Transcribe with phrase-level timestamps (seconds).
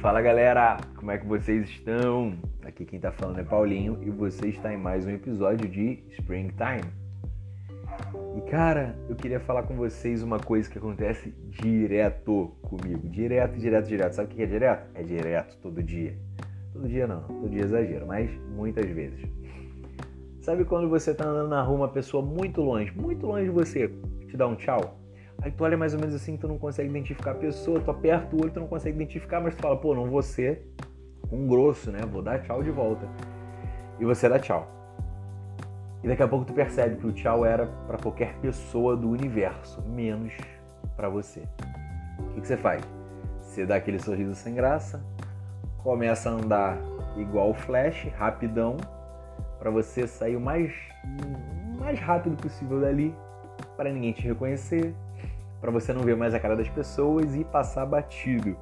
[0.00, 2.32] Fala galera, como é que vocês estão?
[2.64, 6.90] Aqui quem tá falando é Paulinho e você está em mais um episódio de Springtime.
[8.34, 13.10] E cara, eu queria falar com vocês uma coisa que acontece direto comigo.
[13.10, 14.14] Direto, direto, direto.
[14.14, 14.88] Sabe o que é direto?
[14.94, 16.16] É direto, todo dia.
[16.72, 19.20] Todo dia não, todo dia é exagero, mas muitas vezes.
[20.40, 23.88] Sabe quando você tá andando na rua, uma pessoa muito longe, muito longe de você,
[24.26, 24.99] te dá um tchau?
[25.42, 28.36] Aí tu olha mais ou menos assim, tu não consegue identificar a pessoa, tu aperta
[28.36, 30.66] o olho, tu não consegue identificar, mas tu fala, pô, não vou ser
[31.32, 32.00] um grosso, né?
[32.00, 33.08] Vou dar tchau de volta.
[33.98, 34.68] E você dá tchau.
[36.02, 39.82] E daqui a pouco tu percebe que o tchau era para qualquer pessoa do universo,
[39.82, 40.34] menos
[40.96, 41.42] para você.
[42.18, 42.82] O que, que você faz?
[43.40, 45.02] Você dá aquele sorriso sem graça,
[45.82, 46.78] começa a andar
[47.16, 48.76] igual flash, rapidão,
[49.58, 50.72] para você sair o mais,
[51.78, 53.14] mais rápido possível dali,
[53.76, 54.94] para ninguém te reconhecer,
[55.60, 58.56] para você não ver mais a cara das pessoas e passar batido.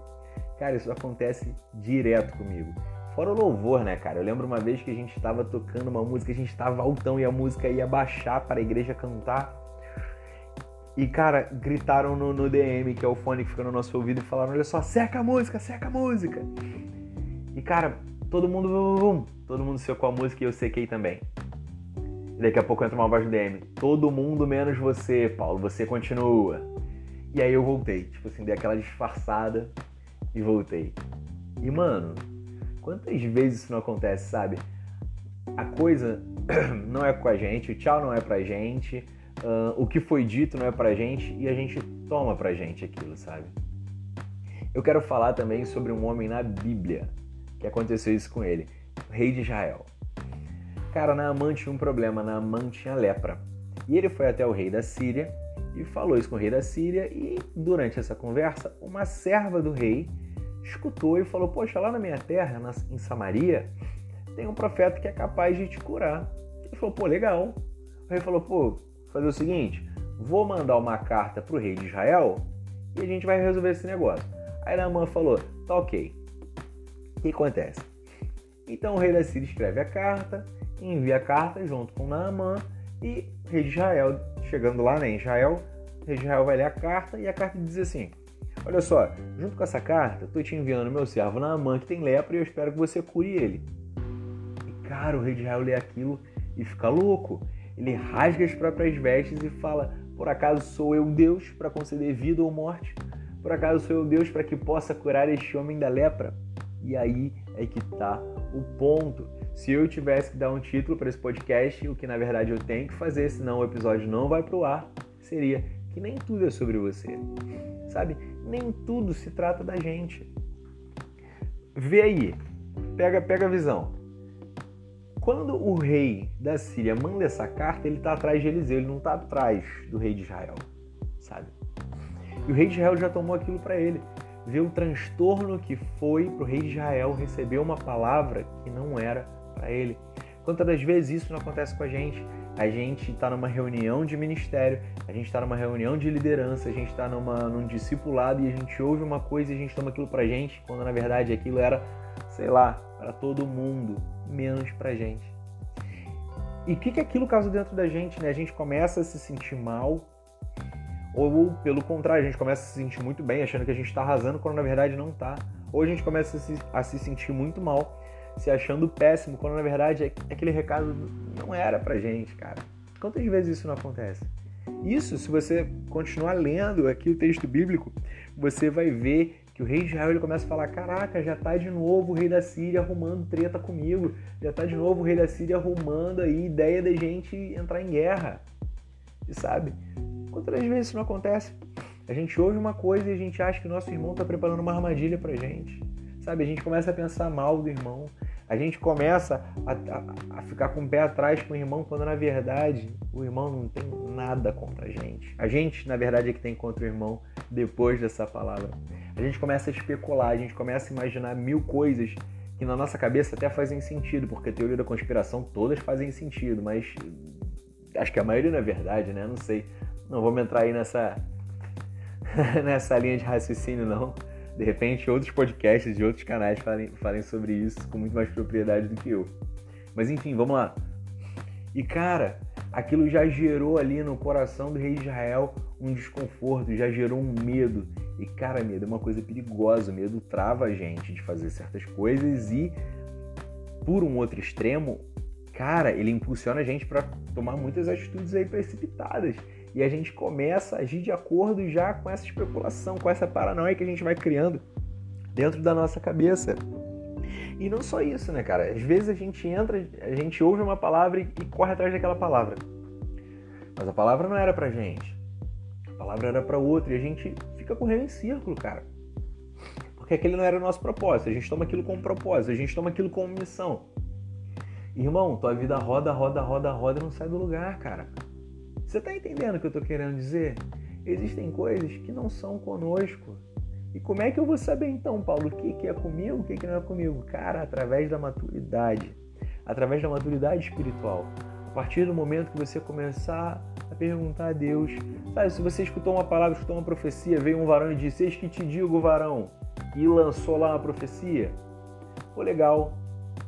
[0.59, 2.73] Cara, isso acontece direto comigo.
[3.15, 4.19] Fora o louvor, né, cara?
[4.19, 7.19] Eu lembro uma vez que a gente estava tocando uma música, a gente estava altão
[7.19, 9.57] e a música ia baixar para a igreja cantar.
[10.97, 14.21] E, cara, gritaram no, no, DM, que é o fone que fica no nosso ouvido,
[14.21, 16.43] e falaram: Olha só, seca a música, seca a música.
[17.55, 17.99] E, cara,
[18.31, 21.21] todo mundo, vum, todo mundo secou a música e eu sequei também.
[22.37, 25.87] E daqui a pouco entra uma voz do DM: Todo mundo menos você, Paulo, você
[25.87, 26.61] continua.
[27.35, 29.71] E aí eu voltei, tipo assim, dei aquela disfarçada
[30.35, 30.93] e voltei.
[31.61, 32.15] E mano,
[32.81, 34.59] quantas vezes isso não acontece, sabe?
[35.57, 36.23] A coisa
[36.87, 39.05] não é com a gente, o tchau não é pra gente,
[39.43, 42.85] uh, o que foi dito não é pra gente e a gente toma pra gente
[42.85, 43.45] aquilo, sabe?
[44.75, 47.09] Eu quero falar também sobre um homem na Bíblia
[47.59, 48.67] que aconteceu isso com ele,
[49.09, 49.85] o rei de Israel.
[50.93, 53.39] Cara, Naaman tinha um problema, Naaman tinha lepra.
[53.87, 55.33] E ele foi até o rei da Síria
[55.79, 57.07] e falou isso com o rei da Síria.
[57.13, 60.09] E durante essa conversa, uma serva do rei
[60.65, 63.71] escutou e falou: Poxa, lá na minha terra, em Samaria,
[64.35, 66.29] tem um profeta que é capaz de te curar.
[66.65, 67.55] Ele falou: Pô, legal.
[68.07, 68.81] O rei falou: Pô,
[69.13, 69.89] fazer o seguinte:
[70.19, 72.45] vou mandar uma carta para o rei de Israel
[72.97, 74.27] e a gente vai resolver esse negócio.
[74.67, 76.13] Aí Naaman falou: Tá ok.
[77.17, 77.81] O que acontece?
[78.67, 80.45] Então o rei da Síria escreve a carta,
[80.83, 82.57] envia a carta junto com Naaman
[83.01, 85.63] e o rei de Israel Chegando lá né, em Israel,
[86.15, 88.11] Israel vai ler a carta e a carta diz assim:
[88.65, 92.37] Olha só, junto com essa carta, estou te enviando meu servo Naamã que tem lepra
[92.37, 93.63] e eu espero que você cure ele.
[94.67, 96.21] E cara, o rei de Israel lê aquilo
[96.57, 97.41] e fica louco.
[97.77, 102.43] Ele rasga as próprias vestes e fala: Por acaso sou eu Deus para conceder vida
[102.43, 102.95] ou morte?
[103.41, 106.35] Por acaso sou eu Deus para que possa curar este homem da lepra?
[106.83, 108.21] E aí é que está
[108.53, 109.29] o ponto.
[109.55, 112.59] Se eu tivesse que dar um título para esse podcast, o que na verdade eu
[112.59, 114.91] tenho que fazer, senão o episódio não vai pro ar,
[115.21, 115.65] seria
[115.99, 117.19] que nem tudo é sobre você.
[117.89, 118.17] Sabe?
[118.45, 120.25] Nem tudo se trata da gente.
[121.75, 122.35] Vê aí.
[122.97, 123.93] Pega, pega a visão.
[125.21, 128.99] Quando o rei da Síria manda essa carta, ele está atrás de Eliseu, ele não
[128.99, 130.55] está atrás do rei de Israel,
[131.19, 131.49] sabe?
[132.47, 134.01] E o rei de Israel já tomou aquilo para ele
[134.47, 138.99] vê o transtorno que foi para o rei de Israel receber uma palavra que não
[138.99, 139.99] era para ele.
[140.49, 142.27] Quantas das vezes isso não acontece com a gente?
[142.57, 146.73] A gente está numa reunião de ministério, a gente está numa reunião de liderança, a
[146.73, 150.07] gente está num discipulado e a gente ouve uma coisa e a gente toma aquilo
[150.07, 151.83] pra gente, quando na verdade aquilo era,
[152.31, 155.31] sei lá, para todo mundo, menos pra gente.
[156.67, 158.19] E o que, que aquilo causa dentro da gente?
[158.19, 158.31] Né?
[158.31, 160.03] A gente começa a se sentir mal,
[161.15, 163.89] ou pelo contrário, a gente começa a se sentir muito bem, achando que a gente
[163.89, 165.35] está arrasando, quando na verdade não está.
[165.71, 168.01] Ou a gente começa a se, a se sentir muito mal
[168.39, 170.95] se achando péssimo, quando na verdade aquele recado
[171.39, 172.63] não era pra gente, cara.
[173.01, 174.23] Quantas vezes isso não acontece?
[174.85, 177.93] Isso, se você continuar lendo aqui o texto bíblico,
[178.37, 181.57] você vai ver que o rei de Israel ele começa a falar: Caraca, já tá
[181.57, 185.17] de novo o rei da Síria arrumando treta comigo, já tá de novo o rei
[185.17, 188.41] da Síria arrumando aí ideia da gente entrar em guerra.
[189.29, 189.73] E sabe?
[190.31, 191.53] Quantas vezes isso não acontece?
[192.07, 194.73] A gente ouve uma coisa e a gente acha que nosso irmão está preparando uma
[194.73, 195.83] armadilha pra gente.
[196.21, 196.45] Sabe?
[196.45, 198.07] A gente começa a pensar mal do irmão,
[198.49, 202.05] a gente começa a, a, a, ficar com o pé atrás com o irmão, quando
[202.05, 203.85] na verdade o irmão não tem
[204.15, 205.35] nada contra a gente.
[205.37, 208.71] A gente, na verdade, é que tem contra o irmão depois dessa palavra.
[209.15, 212.15] A gente começa a especular, a gente começa a imaginar mil coisas
[212.59, 216.63] que na nossa cabeça até fazem sentido, porque a teoria da conspiração todas fazem sentido,
[216.63, 216.87] mas
[217.97, 219.27] acho que a maioria não é verdade, né?
[219.27, 219.67] Não sei.
[220.09, 221.17] Não vamos entrar aí nessa,
[222.65, 224.15] nessa linha de raciocínio, não.
[224.59, 228.89] De repente, outros podcasts de outros canais falem, falem sobre isso com muito mais propriedade
[228.89, 229.29] do que eu.
[229.95, 230.75] Mas enfim, vamos lá.
[231.73, 232.41] E cara,
[232.73, 237.33] aquilo já gerou ali no coração do rei de Israel um desconforto, já gerou um
[237.41, 237.87] medo.
[238.19, 242.51] E cara, medo é uma coisa perigosa, medo trava a gente de fazer certas coisas
[242.51, 242.73] e
[243.85, 245.01] por um outro extremo,
[245.53, 247.03] cara, ele impulsiona a gente para
[247.33, 249.37] tomar muitas atitudes aí precipitadas.
[249.75, 253.75] E a gente começa a agir de acordo já com essa especulação, com essa paranoia
[253.75, 254.61] que a gente vai criando
[255.35, 256.57] dentro da nossa cabeça.
[257.59, 258.71] E não só isso, né, cara?
[258.71, 262.55] Às vezes a gente entra, a gente ouve uma palavra e corre atrás daquela palavra.
[263.77, 265.17] Mas a palavra não era pra gente.
[265.89, 268.85] A palavra era para outro e a gente fica correndo em círculo, cara.
[269.97, 271.31] Porque aquele não era o nosso propósito.
[271.31, 273.83] A gente toma aquilo como propósito, a gente toma aquilo como missão.
[274.97, 278.09] Irmão, tua vida roda, roda, roda, roda e não sai do lugar, cara.
[278.89, 280.55] Você tá entendendo o que eu tô querendo dizer?
[281.05, 283.37] Existem coisas que não são conosco.
[283.95, 286.43] E como é que eu vou saber então, Paulo, o que, que é comigo, o
[286.43, 287.23] que, que não é comigo?
[287.25, 289.15] Cara, através da maturidade,
[289.67, 291.27] através da maturidade espiritual.
[291.67, 294.91] A partir do momento que você começar a perguntar a Deus,
[295.35, 298.37] sabe, se você escutou uma palavra, escutou uma profecia, veio um varão e disse: Eis
[298.37, 299.51] que te digo, varão,
[299.95, 301.53] e lançou lá uma profecia,
[302.35, 302.95] pô, legal,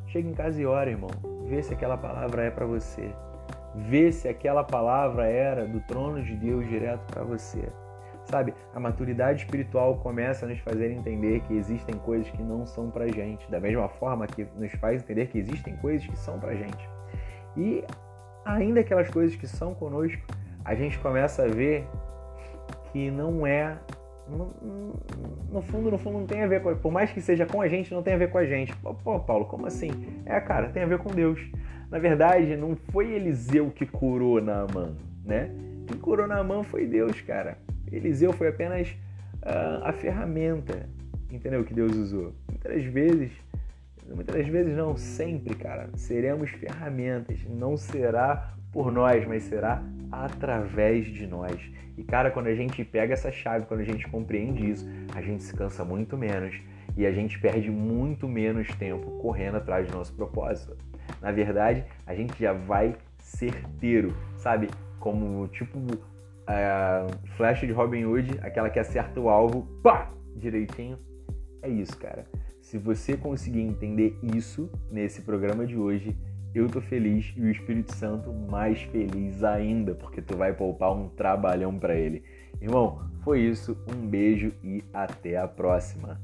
[0.07, 1.09] chega em casa e ora, irmão,
[1.47, 3.11] vê se aquela palavra é para você,
[3.75, 7.69] vê se aquela palavra era do trono de Deus direto para você.
[8.25, 12.91] Sabe, a maturidade espiritual começa a nos fazer entender que existem coisas que não são
[12.91, 16.55] pra gente, da mesma forma que nos faz entender que existem coisas que são pra
[16.55, 16.89] gente.
[17.57, 17.85] E
[18.45, 20.23] ainda aquelas coisas que são conosco,
[20.65, 21.89] a gente começa a ver
[22.93, 23.79] que não é
[24.31, 27.69] no, fundo, no fundo não tem a ver com, por mais que seja com a
[27.69, 28.75] gente, não tem a ver com a gente.
[28.77, 29.91] Pô, Paulo, como assim?
[30.25, 31.41] É, cara, tem a ver com Deus.
[31.91, 34.95] Na verdade, não foi Eliseu que curou Naamã,
[35.25, 35.51] né?
[35.87, 37.59] Quem curou Naamã foi Deus, cara.
[37.91, 38.89] Eliseu foi apenas
[39.43, 40.89] uh, a ferramenta,
[41.31, 41.65] entendeu?
[41.65, 42.33] Que Deus usou.
[42.49, 43.33] Muitas vezes,
[44.15, 47.45] muitas vezes não, sempre, cara, seremos ferramentas.
[47.49, 51.61] Não será por nós, mas será através de nós.
[51.97, 55.43] E cara, quando a gente pega essa chave, quando a gente compreende isso, a gente
[55.43, 56.61] se cansa muito menos
[56.97, 60.77] e a gente perde muito menos tempo correndo atrás do nosso propósito.
[61.21, 64.69] Na verdade, a gente já vai certeiro, sabe?
[64.99, 65.79] Como tipo
[66.47, 70.99] a flecha de Robin Hood, aquela que acerta o alvo, pá, direitinho.
[71.63, 72.25] É isso, cara.
[72.71, 76.17] Se você conseguir entender isso nesse programa de hoje,
[76.55, 81.09] eu tô feliz e o Espírito Santo mais feliz ainda, porque tu vai poupar um
[81.09, 82.23] trabalhão para ele.
[82.63, 83.77] Irmão, foi isso.
[83.93, 86.21] Um beijo e até a próxima.